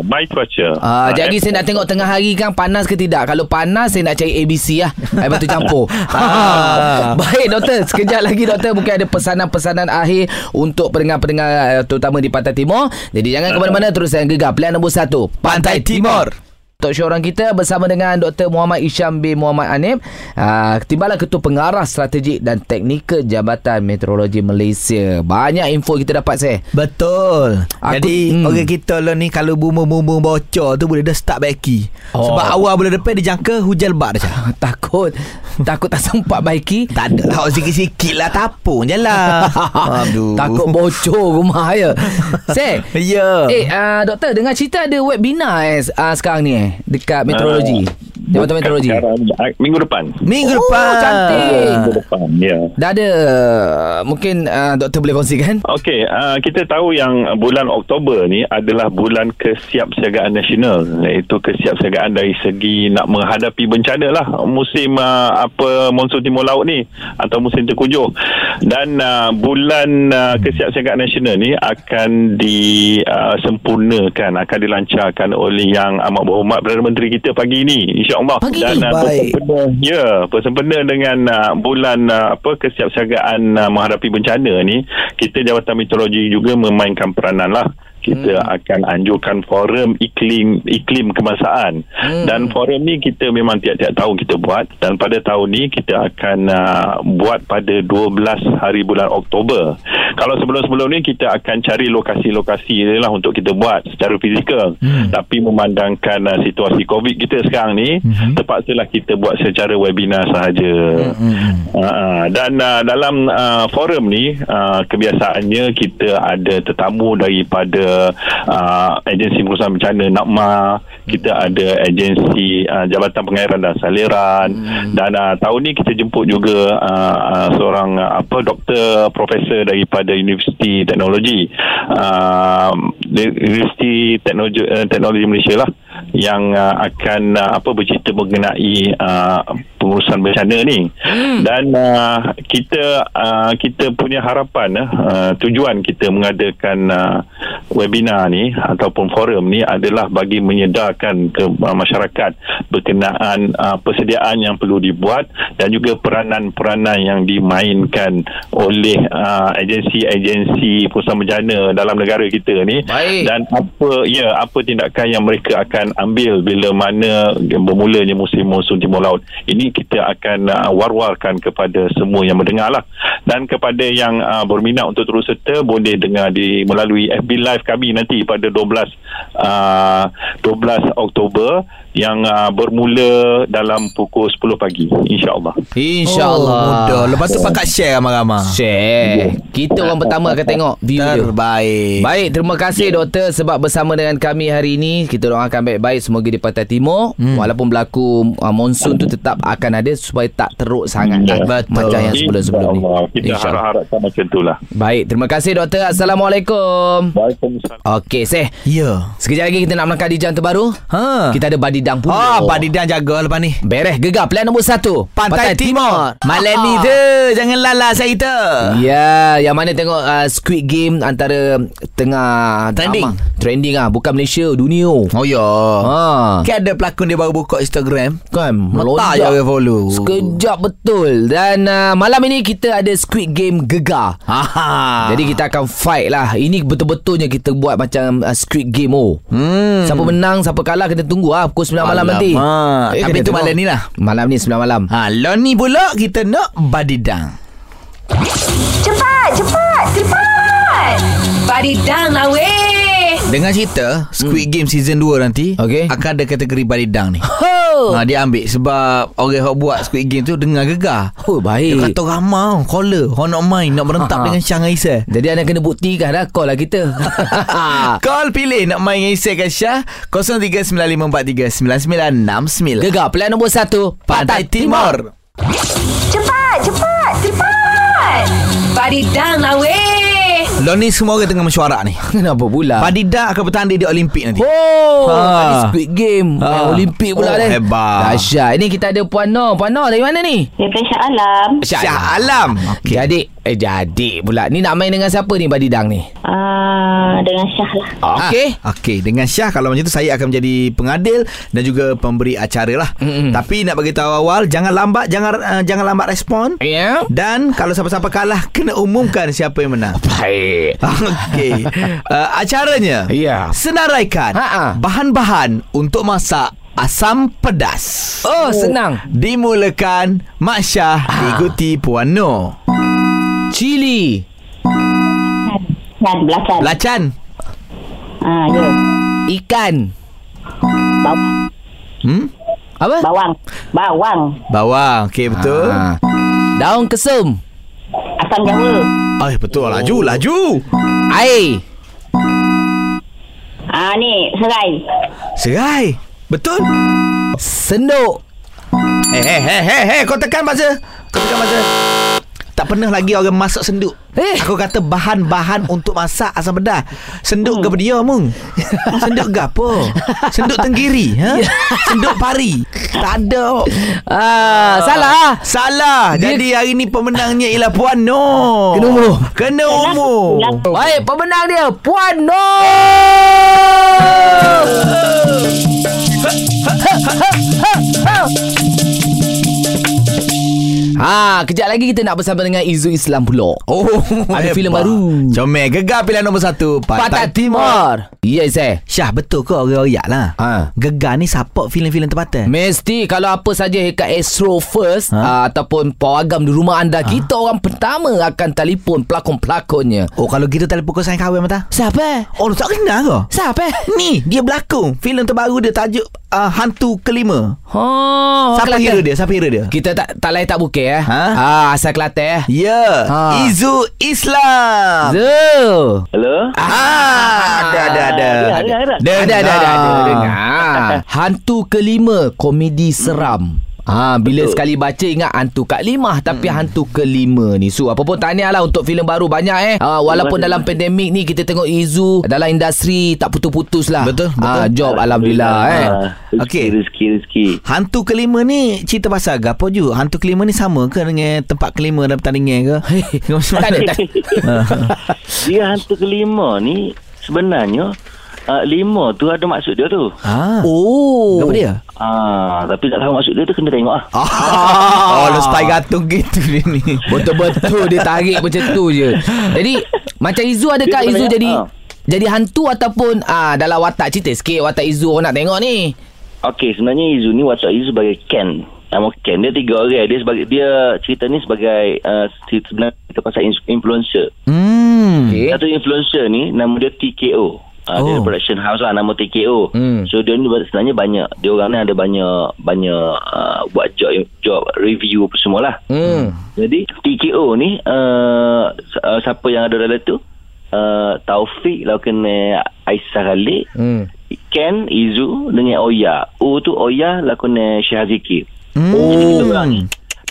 [0.04, 0.68] My cuaca.
[0.78, 3.26] Ah, Ah, jadi app- saya nak tengok tengah hari kan panas ke tidak.
[3.26, 4.92] Kalau panas saya nak cari ABC lah.
[5.16, 5.84] Air batu campur.
[6.14, 7.12] Ah.
[7.20, 12.52] Baik doktor, sekejap lagi doktor mungkin ada pesanan-pesanan akhir untuk pendengar-pendengar eh, terutama di Pantai
[12.52, 12.86] Timur.
[13.10, 16.30] Jadi jangan ke mana-mana terus saya gegar pilihan nombor 1 Pantai Timur.
[16.74, 18.50] Talk show orang kita bersama dengan Dr.
[18.50, 20.02] Muhammad Isham bin Muhammad Anib
[20.34, 26.56] uh, Timbalan Ketua Pengarah Strategik dan Teknikal Jabatan Meteorologi Malaysia Banyak info kita dapat saya
[26.74, 28.44] Betul Aku- Jadi hmm.
[28.44, 32.30] orang kita lah ni Kalau bumbung-bumbung bocor tu Boleh dah start baiki Oh.
[32.30, 34.22] Sebab awal bulan depan Dia jangka hujan lebat dah.
[34.62, 35.10] Takut
[35.56, 39.50] Takut tak sempat baiki Tak ada lah Sikit-sikit lah Tapung je lah
[40.04, 41.90] Aduh Takut bocor rumah ya.
[42.54, 42.86] Sek.
[42.92, 47.84] Ya Eh, uh, doktor dengar cerita ada webinar eh uh, sekarang ni eh dekat meteorologi.
[48.34, 48.90] Jabatan Meteorologi.
[48.90, 50.02] Sekarang, ah, minggu depan.
[50.18, 51.70] Minggu Oh, depan cantik.
[51.70, 52.58] Minggu depan, ya.
[52.74, 55.62] Dah ada uh, mungkin uh, doktor boleh kongsikan?
[55.62, 62.34] Okey, uh, kita tahu yang bulan Oktober ni adalah bulan kesiapsiagaan nasional iaitu kesiapsiagaan dari
[62.42, 66.82] segi nak menghadapi bencana lah musim uh, apa monsun timur laut ni
[67.20, 68.10] atau musim terkujuh
[68.66, 76.58] dan uh, bulan uh, kesiapsiagaan nasional ni akan disempurnakan akan dilancarkan oleh yang amat berhormat
[76.64, 78.82] Perdana Menteri kita pagi ni insya-Allah Pagi dan ni?
[78.82, 79.20] uh, Baik.
[79.20, 84.82] bersempena ya bersempena dengan uh, bulan uh, apa kesiapsiagaan uh, menghadapi bencana ni
[85.20, 87.66] kita Jabatan Meteorologi juga memainkan peranan lah
[88.04, 88.48] kita hmm.
[88.60, 92.28] akan anjurkan forum iklim iklim kemasaan hmm.
[92.28, 96.38] dan forum ni kita memang tiap-tiap tahun kita buat dan pada tahun ni kita akan
[96.52, 99.80] uh, buat pada 12 hari bulan Oktober
[100.14, 105.08] kalau sebelum-sebelum ni kita akan cari lokasi-lokasi ni lah untuk kita buat secara fizikal hmm.
[105.10, 108.36] tapi memandangkan uh, situasi covid kita sekarang ni hmm.
[108.36, 110.74] terpaksalah kita buat secara webinar sahaja
[111.16, 111.54] hmm.
[111.72, 117.93] uh, dan uh, dalam uh, forum ni uh, kebiasaannya kita ada tetamu daripada
[118.48, 120.52] uh, agensi pengurusan bencana NAPMA
[121.04, 124.48] kita ada agensi uh, Jabatan Pengairan dan Saliran.
[124.54, 124.96] Hmm.
[124.96, 130.16] dan uh, tahun ni kita jemput juga uh, uh, seorang uh, apa doktor profesor daripada
[130.16, 131.48] Universiti Teknologi.
[131.92, 132.72] Uh,
[133.12, 135.70] Universiti Teknologi uh, Teknologi Malaysia lah
[136.14, 139.40] yang uh, akan uh, apa bercerita mengenai uh,
[139.84, 141.44] pengurusan bencana ni hmm.
[141.44, 147.18] dan uh, kita uh, kita punya harapan uh, tujuan kita mengadakan uh,
[147.68, 152.32] webinar ni ataupun forum ni adalah bagi menyedarkan ke uh, masyarakat
[152.72, 155.28] berkenaan uh, persediaan yang perlu dibuat
[155.60, 158.24] dan juga peranan-peranan yang dimainkan
[158.56, 163.28] oleh uh, agensi-agensi pengurusan bencana dalam negara kita ni Baik.
[163.28, 169.04] dan apa ya apa tindakan yang mereka akan ambil bila mana bermulanya musim monsun timur
[169.04, 169.20] laut.
[169.44, 172.84] Ini kita akan uh, war-warkan kepada semua yang mendengar lah.
[173.24, 177.92] Dan kepada yang uh, berminat untuk terus serta boleh dengar di melalui FB live kami
[177.92, 178.54] nanti pada 12
[179.36, 180.04] uh,
[180.44, 181.64] 12 Oktober
[181.96, 186.58] yang uh, bermula dalam pukul 10 pagi insyaallah InsyaAllah.
[186.60, 189.38] oh, Mudah Lepas tu pakat share ramai-ramai Share.
[189.54, 191.16] Kita orang pertama akan tengok view dia.
[191.16, 195.06] Terbaik Baik, terima kasih doktor sebab bersama dengan kami hari ini.
[195.06, 197.38] Kita doakan baik-baik semoga di Pantai Timur hmm.
[197.38, 201.40] walaupun berlaku uh, monsun tu tetap akan ada supaya tak teruk sangat Ya.
[201.40, 201.72] lah, Betul.
[201.72, 202.80] macam yang sebelum-sebelum ni.
[203.16, 205.88] Kita harap-harapkan macam itulah Baik, terima kasih doktor.
[205.88, 207.14] Assalamualaikum.
[207.14, 208.50] Waalaikumsalam Okey, Seh.
[208.66, 210.66] Ya Sekejap lagi kita nak melangkah di jam terbaru.
[210.90, 211.30] Ha.
[211.30, 212.42] Kita ada badidang pula.
[212.42, 216.72] Oh, Pak Didan jaga lepas ni Beres gegar plan nombor satu Pantai, Timur Malam ni
[216.80, 216.98] tu
[217.36, 218.34] Jangan lala saya kita
[218.80, 221.60] Ya, yang mana tengok uh, Squid Game antara
[221.94, 223.04] tengah Trending.
[223.04, 223.16] Amang.
[223.38, 224.88] Trending ah, bukan Malaysia, dunia.
[224.88, 225.44] Oh ya
[225.84, 226.02] Ha.
[226.42, 231.68] Kan ada pelakon dia baru buka Instagram Kan Melonjak je orang follow Sekejap betul Dan
[231.68, 235.12] uh, malam ini kita ada Squid Game Gegar Haha.
[235.12, 239.84] Jadi kita akan fight lah Ini betul-betulnya kita buat macam uh, Squid Game oh hmm.
[239.84, 242.88] Siapa menang Siapa kalah Kita tunggu lah Pukul 9 malam nanti Alamak.
[242.90, 243.36] Tapi kena tu tengok.
[243.36, 243.80] malam ni lah.
[243.94, 247.36] Malam ni 9 malam Ha, lo ni pula kita nak badidang.
[248.80, 250.96] Cepat, cepat, cepat.
[251.44, 253.16] Badidang lah weh.
[253.26, 255.88] Dengar cerita Squid Game season 2 nanti Okey.
[255.88, 257.20] akan ada kategori badidang ni.
[257.20, 257.53] Kenapa?
[257.90, 261.10] Ha, dia ambil sebab orang yang buat Squid Game tu dengar gegar.
[261.24, 261.90] Oh, Dia baik.
[261.90, 264.22] kata ramah caller Orang nak main Nak berentak Ha.
[264.24, 266.80] dengan Syah dengan Isai Jadi anda kena buktikan dah call lah kita.
[268.04, 275.12] Call pilih nak main dengan Isai ke Syah 0395439969 Gegar pilihan nombor satu Pantai Timur
[276.06, 278.22] Cepat, cepat, cepat.
[278.72, 279.93] Padidang lah weh.
[280.64, 282.80] Lo ni semua orang tengah mesyuarat ni Kenapa pula?
[282.80, 285.68] Padida akan bertanding di Olimpik nanti Oh, Ha.
[285.68, 286.72] Squid Game Ha.
[286.72, 287.46] Olimpik pula Oh, ni.
[287.50, 288.00] hebat.
[288.10, 288.56] Dahsyat.
[288.56, 289.52] Ini kita ada Puan Noh.
[289.54, 290.48] Puan Noh dari mana ni?
[290.50, 291.50] Daripada Shah Alam.
[291.60, 291.84] Syah
[292.16, 292.50] Alam
[292.80, 292.96] Okay.
[292.96, 294.48] Jadi, eh jadi pula.
[294.48, 296.00] Ni nak main dengan siapa ni Badidang ni?
[296.24, 297.88] Ah, dengan Syah lah.
[298.22, 298.46] Okey.
[298.58, 302.72] Ah, Okey, dengan Syah kalau macam tu saya akan menjadi pengadil dan juga pemberi acara
[302.74, 302.90] lah.
[302.96, 303.30] Mm-mm.
[303.30, 306.56] Tapi nak bagi tahu awal, jangan lambat, jangan uh, jangan lambat respon.
[306.58, 307.04] Ya.
[307.06, 310.00] Dan kalau siapa-siapa kalah kena umumkan siapa yang menang.
[310.16, 310.53] Baik.
[311.32, 311.64] Okey.
[312.04, 313.48] Uh, acaranya Ya.
[313.50, 314.74] senaraikan Ha-ha.
[314.76, 318.20] bahan-bahan untuk masak asam pedas.
[318.22, 318.98] Oh, senang.
[319.06, 322.58] Dimulakan Mak Syah diikuti Puan Noh.
[323.50, 324.26] Cili.
[326.00, 326.58] Kan, belacan.
[326.60, 327.02] Belacan.
[328.20, 328.66] Ah, ya.
[329.30, 329.74] Ikan.
[331.00, 331.48] Bawang.
[332.02, 332.24] Hmm?
[332.76, 332.96] Apa?
[333.00, 333.32] Bawang.
[333.70, 334.20] Bawang.
[334.50, 335.00] Bawang.
[335.08, 335.70] Okey, betul.
[335.70, 335.96] Ah.
[336.56, 337.38] Daun kesum.
[338.22, 338.72] Asam Jawa.
[339.24, 339.66] Ay, betul.
[339.70, 340.38] Laju, laju.
[341.14, 341.60] Air.
[343.74, 344.70] Ah, ni, serai.
[345.34, 345.84] Serai.
[346.30, 346.60] Betul.
[347.38, 348.22] Senduk.
[349.14, 350.78] Eh, eh, eh, eh, eh, kau tekan buzzer.
[351.10, 351.62] Kau tekan buzzer.
[352.54, 353.98] Tak pernah lagi orang masak senduk.
[354.14, 354.38] Eh.
[354.46, 356.86] Aku kata bahan-bahan untuk masak asam pedas.
[357.26, 358.30] Senduk ke dia mung?
[359.02, 359.90] Senduk ke apa?
[360.30, 361.34] Senduk tenggiri, ha?
[361.90, 362.62] Senduk pari.
[362.94, 363.66] Tak ada.
[364.06, 365.34] Ah, salah.
[365.42, 366.02] Salah.
[366.14, 368.78] Jadi hari ni pemenangnya ialah Puan Noh.
[368.78, 369.14] Kena umur.
[369.34, 370.22] Kena umur.
[370.62, 372.62] Baik, pemenang dia Puan Noh.
[378.04, 378.18] Ha,
[381.44, 383.56] kejap lagi kita nak bersama dengan Izu Islam pula.
[383.64, 383.86] Oh,
[384.28, 384.54] Ada hebat.
[384.54, 384.96] filem baru.
[385.30, 386.78] Comel gegar pilihan nombor satu.
[386.80, 388.08] Pantai Timur.
[388.20, 388.80] Yes, eh.
[388.84, 390.72] Syah betul ke orang royak lah Ha.
[390.74, 395.20] Gegar ni support filem-filem tempatan Mesti kalau apa saja dekat Astro First Ha?
[395.20, 395.32] ha?
[395.46, 400.08] ataupun pawagam di rumah anda, kita orang pertama akan telefon pelakon-pelakonnya.
[400.14, 402.32] Oh kalau gitu telefon kau sayang kahwin mata Siapa?
[402.38, 403.64] Oh tak kenal ke Siapa?
[403.94, 409.32] Ni dia berlakon Filem terbaru dia tajuk uh, Hantu Kelima Oh, Siapa hero dia Siapa
[409.32, 411.02] hero dia Kita tak tak lain tak bukit eh.
[411.04, 411.24] Ha?
[411.34, 412.42] Ah, asal Kelantan eh.
[412.52, 413.20] Ya Ha.
[413.48, 416.04] Izu Islam Zul.
[416.12, 416.36] Hello?
[416.56, 418.28] Ah, ada ada ada.
[418.34, 418.94] Ada, ada, ada.
[419.00, 420.88] Ada ada ada ada dengar.
[421.08, 423.60] Hantu kelima komedi seram.
[423.84, 424.52] Ha, bila Betul.
[424.56, 426.56] sekali baca ingat hantu Kak Limah tapi hmm.
[426.56, 427.68] hantu kelima ni.
[427.68, 429.76] So apa pun tahniah lah untuk filem baru banyak eh.
[429.76, 434.08] Ha, walaupun dalam pandemik ni kita tengok Izu dalam industri tak putus-putus lah.
[434.08, 434.80] Betul, Ha, betul.
[434.80, 435.84] job alhamdulillah eh.
[435.84, 436.66] Ah, rezeki, Okey.
[436.72, 437.46] Rezeki, rezeki.
[437.68, 439.92] Hantu kelima ni cerita pasal apa ju?
[439.92, 442.76] Hantu kelima ni sama ke dengan tempat kelima dalam pertandingan ke?
[443.54, 443.94] Tak ada,
[445.46, 447.92] Dia hantu kelima ni sebenarnya
[448.46, 450.12] uh, lima tu ada maksud dia tu.
[450.20, 450.60] Ah.
[450.64, 451.40] Oh.
[451.40, 451.72] Apa dia?
[451.94, 454.04] Ah, tapi tak tahu maksud dia tu kena tengok ah.
[454.12, 454.26] Ah.
[455.14, 456.82] Oh, lu style gantung gitu dia ni.
[457.08, 459.16] Betul-betul dia tarik macam tu je.
[459.54, 459.74] Jadi
[460.18, 461.64] macam Izu adakah Dia Izu jadi ha.
[462.04, 465.76] jadi hantu ataupun ah dalam watak cerita sikit watak Izu orang nak tengok ni.
[466.44, 468.68] Okey, sebenarnya Izu ni watak Izu sebagai Ken.
[468.92, 470.06] Nama Ken dia tiga orang.
[470.06, 470.68] Dia sebagai dia
[471.02, 474.28] cerita ni sebagai uh, cerita sebenarnya kita pasal in- influencer.
[474.44, 475.30] Hmm.
[475.30, 475.50] Okey.
[475.50, 477.58] Satu influencer ni nama dia TKO.
[477.84, 478.04] Uh, oh.
[478.08, 478.24] Dia Oh.
[478.24, 479.70] production house lah nama TKO.
[479.76, 480.08] Hmm.
[480.08, 481.28] So dia ni sebenarnya banyak.
[481.44, 485.74] Dia orang ni ada banyak banyak uh, buat job job review apa semua lah.
[485.92, 486.32] Hmm.
[486.56, 490.16] Jadi TKO ni uh, uh, siapa yang ada dalam tu?
[490.74, 493.64] Uh, Taufik lah kena Aisyah Khalid.
[493.76, 494.10] Hmm.
[494.50, 496.26] Ken Izu dengan Oya.
[496.42, 498.48] O tu Oya lah kena Syahziki.
[498.74, 498.90] Hmm.
[498.90, 499.80] Jadi kita orang ni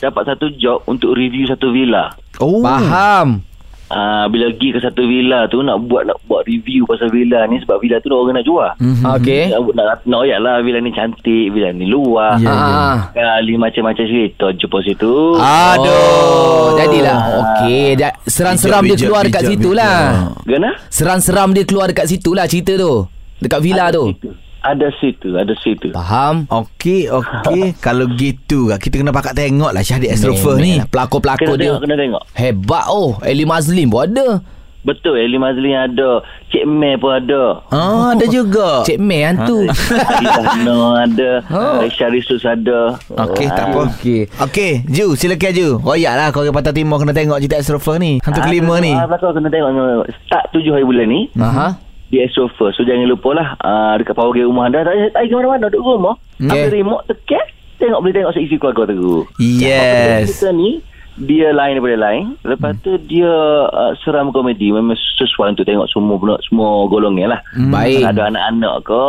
[0.04, 2.12] dapat satu job untuk review satu villa.
[2.44, 2.60] Oh.
[2.60, 3.46] Faham.
[3.94, 7.62] Ah bila pergi ke satu villa tu nak buat nak buat review pasal villa ni
[7.62, 8.72] sebab villa tu orang nak jual.
[8.82, 9.06] Mhm.
[9.06, 9.44] Okey.
[9.54, 12.42] Nak, nak, nak oyak lah villa ni cantik, villa ni luar.
[12.42, 12.54] Ya, ya.
[12.54, 12.98] Ah.
[13.14, 15.38] Kali macam-macam cerita jumpa situ.
[15.38, 15.94] Aduh.
[15.94, 17.18] Oh, jadilah.
[17.38, 17.94] Okey,
[18.26, 19.98] seram-seram dia keluar bijak, dekat bijak, situ lah.
[20.42, 20.50] bijak.
[20.50, 20.70] Gana?
[20.90, 23.06] Seram-seram dia keluar dekat situ lah cerita tu.
[23.38, 24.06] Dekat villa Ada tu.
[24.18, 24.30] situ.
[24.64, 25.92] Ada situ, ada situ.
[25.92, 26.48] Faham?
[26.48, 27.76] Okey, okey.
[27.86, 30.80] Kalau gitu kita kena pakat tengok lah Syahdi Astrofer ni.
[30.82, 31.68] Pelakon-pelakon Kena dia.
[31.70, 32.24] tengok, kena tengok.
[32.32, 33.20] Hebat oh.
[33.22, 34.40] Eli Mazlim pun ada.
[34.84, 36.20] Betul, Eli Mazlin ada.
[36.48, 37.64] Cik Mei pun ada.
[37.72, 38.84] Ah, ada juga.
[38.84, 39.64] Cik Mei hantu.
[39.68, 41.32] Dino ada.
[41.54, 41.80] Oh.
[41.80, 43.00] Aisyah Risus ada.
[43.10, 43.88] Okey, tak apa.
[43.90, 44.28] Okey.
[44.42, 45.68] Okey, Ju, silakan Ju.
[45.78, 48.20] Royak lah kau orang Pantai Timur kena tengok cerita Astrofer ni.
[48.20, 48.92] Hantu Ah, kelima ni.
[48.92, 49.70] Ah, belakang kena tengok.
[49.70, 49.86] kena.
[50.24, 51.22] Start tujuh hari bulan ni.
[51.36, 51.68] Aha.
[52.14, 52.78] Di Astro First.
[52.78, 53.58] So jangan lupa lah.
[53.58, 54.86] Uh, dekat power game rumah anda.
[54.86, 55.66] Tak tak payah ke mana-mana.
[55.74, 56.16] Duduk rumah.
[56.38, 57.46] Ambil remote tekan
[57.82, 60.40] Tengok boleh tengok seisi keluarga terus Yes.
[60.40, 60.80] Kita ni
[61.14, 63.30] dia lain daripada lain Lepas tu dia
[63.70, 68.02] uh, seram komedi Memang sesuai untuk tengok semua pula, semua golongan lah Baik.
[68.10, 69.06] Ada anak-anak ke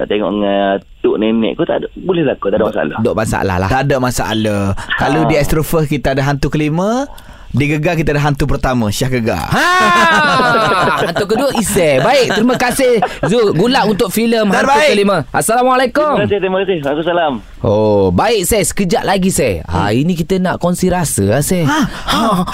[0.00, 0.72] Nak tengok dengan
[1.04, 3.82] tuk nenek ke tak ada Boleh lah ke tak ada masalah Dok masalah lah Tak
[3.84, 4.62] ada masalah.
[4.96, 7.04] Kalau di extrovert kita ada hantu kelima,
[7.50, 9.50] di gegar kita ada hantu pertama, Syah Gegar.
[9.50, 9.68] Ha,
[11.10, 11.98] hantu kedua Isai.
[12.02, 13.54] Baik, terima kasih Zul.
[13.54, 14.90] Gulak untuk filem hantu Terbaik.
[14.94, 15.16] kelima.
[15.30, 16.16] Assalamualaikum.
[16.16, 17.34] Terima kasih, terima kasih Waalaikumsalam
[17.66, 19.66] Oh, baik saya sekejap lagi saya.
[19.66, 21.66] Ha, ini kita nak kongsi rasa lah saya.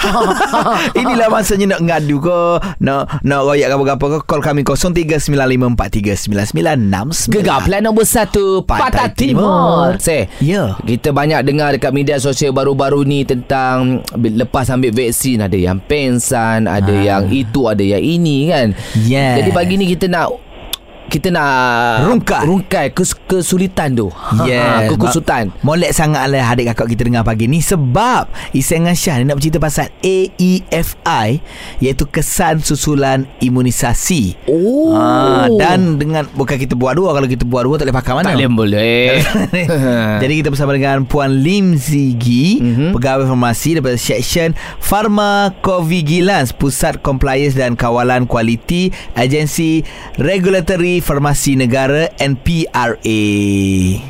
[0.99, 2.39] Inilah masanya nak ngadu ke,
[2.81, 7.29] nak nak royak apa-apa ke, call kami 0395439969.
[7.29, 9.45] Gegar plan nombor satu Pantai, Pantai Timur.
[9.45, 10.01] Timur.
[10.01, 10.25] Saya.
[10.41, 10.81] Ya.
[10.81, 16.65] Kita banyak dengar dekat media sosial baru-baru ni tentang lepas ambil vaksin ada yang pensan,
[16.65, 17.21] ada Ah.
[17.21, 18.73] yang itu, ada yang ini kan.
[18.97, 19.45] Yes.
[19.45, 20.41] Jadi pagi ni kita nak
[21.05, 21.51] kita nak
[22.03, 22.43] Rungkai.
[22.43, 24.07] rungkai kes, kesulitan tu.
[24.41, 24.89] Yes.
[24.89, 25.53] kekusutan.
[25.59, 29.25] Ma- Molek sangat lah adik kakak kita dengar pagi ni sebab Isai dengan Syah ni
[29.25, 31.41] nak bercerita pasal AEFI
[31.79, 34.37] iaitu kesan susulan imunisasi.
[34.45, 34.93] Oh.
[34.93, 38.25] Ah, dan dengan bukan kita buat dua kalau kita buat dua tak boleh pakai mana.
[38.27, 39.05] tak boleh boleh.
[40.21, 42.63] Jadi kita bersama dengan Puan Lim Zigi, Mhm.
[42.63, 42.89] mm-hmm.
[42.93, 49.81] pegawai farmasi daripada Seksyen Pharmacovigilance Pusat Compliance dan Kawalan Kualiti Agensi
[50.17, 53.21] Regulatory Farmasi Negara NPRA.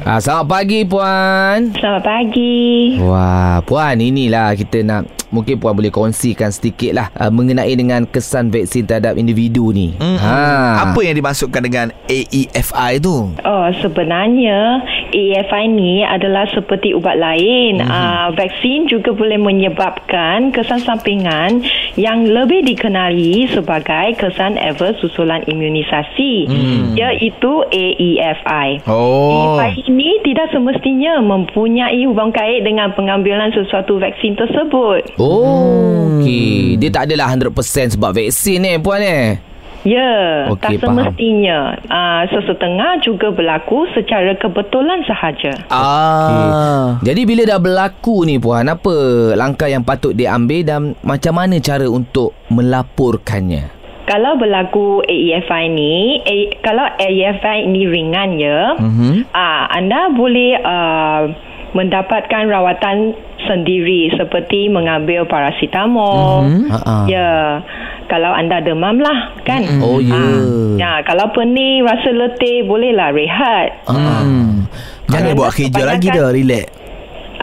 [0.03, 1.71] ah, selamat pagi puan.
[1.77, 2.97] Selamat pagi.
[2.99, 8.53] Wah, puan inilah kita nak mungkin puan boleh kongsikan sedikit lah uh, mengenai dengan kesan
[8.53, 9.97] vaksin terhadap individu ni.
[9.97, 10.21] Mm-hmm.
[10.21, 10.93] Ha.
[10.93, 13.33] Apa yang dimaksudkan dengan AEFI tu?
[13.41, 17.81] Oh, sebenarnya AFI ni adalah seperti ubat lain.
[17.81, 17.89] Mhm.
[17.89, 18.13] Mm-hmm.
[18.13, 21.65] Uh, vaksin juga boleh menyebabkan kesan sampingan
[21.97, 26.45] yang lebih dikenali sebagai kesan adverse susulan imunisasi.
[26.73, 26.93] Mm.
[26.97, 28.67] Iaitu AEFI.
[28.89, 29.59] Oh.
[29.61, 35.13] AFI ini tidak semestinya mempunyai hubungan kait dengan pengambilan sesuatu vaksin tersebut.
[35.21, 36.81] Oh, okey.
[36.81, 37.53] Dia tak adalah 100%
[37.97, 39.53] sebab vaksin ni puan eh.
[39.83, 41.11] Ya, Okey, tak faham.
[41.11, 41.75] semestinya.
[41.91, 45.51] Uh, sesetengah juga berlaku secara kebetulan sahaja.
[45.67, 46.95] Ah.
[47.03, 48.95] Jadi bila dah berlaku ni puan, apa
[49.35, 53.72] langkah yang patut diambil dan macam mana cara untuk melaporkannya?
[54.03, 59.31] Kalau berlaku AEFI ni, A, kalau AEFI ni ringan ya, Mhm.
[59.31, 61.21] ah, anda boleh uh,
[61.71, 63.15] mendapatkan rawatan
[63.47, 66.43] sendiri seperti mengambil paracetamol.
[66.43, 66.63] Mhm.
[66.67, 66.97] Ha-ha.
[67.07, 67.31] Ya,
[68.11, 69.63] kalau anda demam lah kan.
[69.79, 70.13] Oh, ya.
[70.13, 70.43] Ah,
[70.75, 73.87] ya, kalau pening, rasa letih, bolehlah rehat.
[73.87, 74.67] Hmm.
[75.07, 76.82] Jangan buat kerja lagi dah, relax.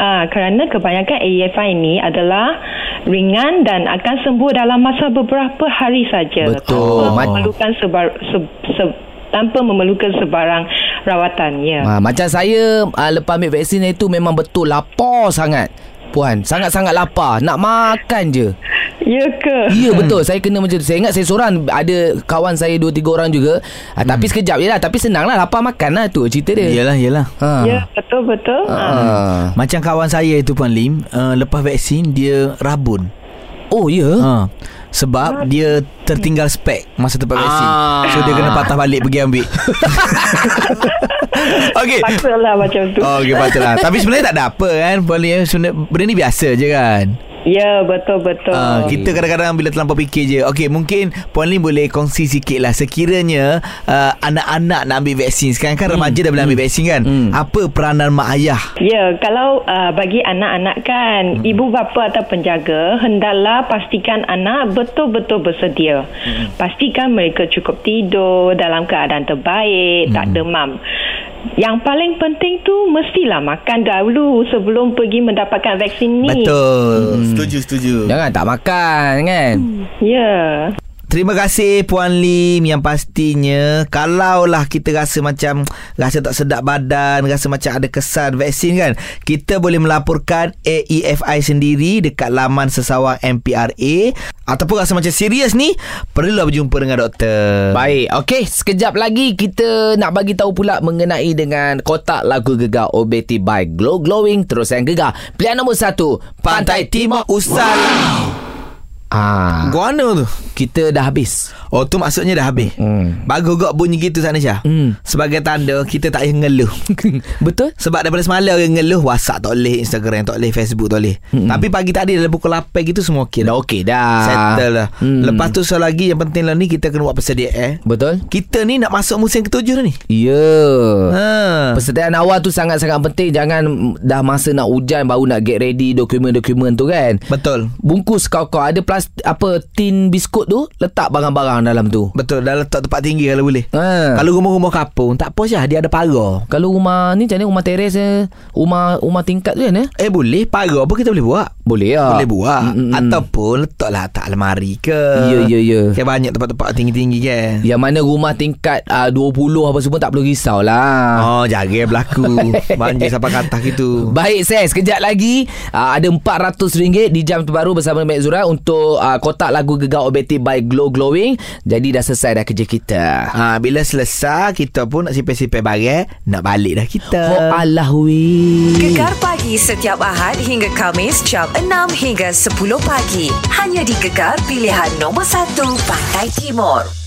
[0.01, 2.57] Ah, kerana kebanyakan AEFI ini adalah
[3.05, 6.57] ringan dan akan sembuh dalam masa beberapa hari saja.
[6.57, 7.05] Betul.
[7.05, 8.37] Tanpa memerlukan sebar, se,
[8.81, 8.85] se,
[9.29, 10.65] tanpa memerlukan sebarang
[11.05, 11.53] rawatan.
[11.69, 11.85] Ya.
[11.85, 15.69] Ha, macam saya uh, lepas ambil vaksin itu memang betul lapar sangat.
[16.11, 17.39] Puan, sangat-sangat lapar.
[17.39, 18.49] Nak makan je.
[19.01, 19.59] Ya ke?
[19.75, 23.17] Ya betul Saya kena macam tu Saya ingat saya seorang Ada kawan saya Dua tiga
[23.17, 23.59] orang juga
[23.97, 26.97] ha, Tapi sekejap je lah Tapi senang lah Lapar makan lah tu Cerita dia Yelah,
[27.01, 27.27] yelah.
[27.41, 27.65] ha.
[27.65, 28.69] Ya, betul-betul.
[28.69, 28.77] ha.
[28.77, 29.43] Ah.
[29.57, 33.09] Macam kawan saya itu Puan Lim, uh, lepas vaksin dia rabun.
[33.71, 34.17] Oh ya yeah.
[34.21, 34.35] Ha.
[34.91, 37.67] Sebab dia tertinggal spek masa tempat vaksin.
[37.67, 38.11] Ah.
[38.11, 39.47] So dia kena patah balik pergi ambil.
[41.81, 42.01] Okey.
[42.03, 43.01] Patutlah macam tu.
[43.01, 43.79] Oh, okey patutlah.
[43.79, 44.97] Tapi sebenarnya tak ada apa kan.
[45.07, 47.07] Lim, sebenarnya benda ni biasa je kan.
[47.45, 48.53] Ya, betul-betul.
[48.53, 52.77] Uh, kita kadang-kadang bila terlampau fikir je Okey mungkin Puan Lim boleh kongsi sikit lah
[52.77, 57.33] Sekiranya uh, Anak-anak nak ambil vaksin Sekarang kan remaja dah boleh ambil vaksin kan Hmm.
[57.35, 61.49] Apa peranan mak ayah Ya, kalau uh, bagi anak-anak kan, hmm.
[61.49, 66.07] ibu bapa atau penjaga hendaklah pastikan anak betul-betul bersedia.
[66.07, 66.49] Hmm.
[66.55, 70.15] Pastikan mereka cukup tidur dalam keadaan terbaik, hmm.
[70.15, 70.79] tak demam.
[71.57, 76.45] Yang paling penting tu mestilah makan dahulu sebelum pergi mendapatkan vaksin ni.
[76.45, 77.27] Betul hmm.
[77.33, 79.57] Setuju setuju Jangan tak makan kan
[80.01, 80.73] Ya.
[81.11, 85.67] Terima kasih Puan Lim yang pastinya kalaulah kita rasa macam
[85.99, 88.93] rasa tak sedap badan, rasa macam ada kesan vaksin kan,
[89.27, 94.15] kita boleh melaporkan AEFI sendiri dekat laman sesawang MPRA
[94.47, 95.75] ataupun rasa macam serius ni,
[96.15, 97.75] perlulah berjumpa dengan doktor.
[97.75, 103.39] Baik Okey Sekejap lagi Kita nak bagi tahu pula Mengenai dengan Kotak lagu gegar OBT
[103.43, 108.50] by Glow Glowing Terus yang gegar Pilihan nombor satu Pantai Timur Usala.
[109.11, 110.27] Ah, Guana tu.
[110.55, 111.51] kita dah habis.
[111.69, 112.71] Oh tu maksudnya dah habis.
[112.79, 113.27] Hmm.
[113.27, 114.63] Bagus gak bunyi gitu sana Syah.
[114.63, 114.95] Hmm.
[115.03, 116.71] Sebagai tanda kita tak payah ngeluh.
[117.47, 117.75] Betul?
[117.75, 121.17] Sebab daripada semalam orang ngeluh WhatsApp tak boleh, Instagram tak boleh, Facebook tak boleh.
[121.35, 121.51] Mm-mm.
[121.51, 124.15] Tapi pagi tadi dalam pukul 8 gitu semua okey Dah okey dah.
[124.23, 124.89] Settle dah.
[125.03, 125.23] Hmm.
[125.27, 127.59] Lepas tu soal lagi yang penting lah ni kita kena buat persediaan.
[127.59, 127.73] Eh.
[127.83, 128.23] Betul?
[128.27, 129.95] Kita ni nak masuk musim ketujuh dah ni.
[130.07, 130.47] Ya.
[131.11, 131.31] Ha.
[131.75, 133.63] Persediaan awal tu sangat-sangat penting Jangan
[133.99, 137.73] dah masa nak hujan Baru nak get ready Dokumen-dokumen tu kan Betul.
[137.79, 142.43] Bungkus kau-kau Ada plastik Apa Tin biskut tu Letak barang-barang dalam tu Betul.
[142.43, 143.65] Dah letak tempat tinggi kalau boleh.
[143.71, 144.17] ha.
[144.17, 146.45] Kalau rumah-rumah kapung tak apa Syah, dia ada pagar.
[146.47, 148.27] Kalau rumah ni Macam mana rumah teres eh?
[148.53, 149.87] Rumah rumah tingkat tu kan eh?
[149.97, 151.49] Eh boleh pagar pun kita boleh buat.
[151.61, 152.91] Boleh lah Boleh buat Mm-mm.
[152.91, 157.99] Ataupun letaklah atas almari ke Ya ya ya Kan banyak tempat-tempat tinggi-tinggi kan Yang mana
[158.03, 162.27] rumah tingkat uh, 20 apa semua Tak perlu risau lah Oh jaga berlaku
[162.81, 167.79] Banjir sampai ke atas gitu Baik saya sekejap lagi uh, ada RM400 di jam terbaru
[167.79, 171.37] bersama Mek Zura untuk uh, kotak lagu Gegar Obeti by Glow Glowing.
[171.63, 173.05] Jadi dah selesai dah kerja kita.
[173.31, 178.75] ha, Bila selesai Kita pun nak sipir-sipir barang Nak balik dah kita Oh Allah wi.
[178.79, 183.29] Gegar pagi setiap Ahad hingga Kamis jam 6 hingga 10 pagi.
[183.53, 185.55] Hanya di Gegar pilihan nombor 1
[185.87, 187.00] Pantai Timur.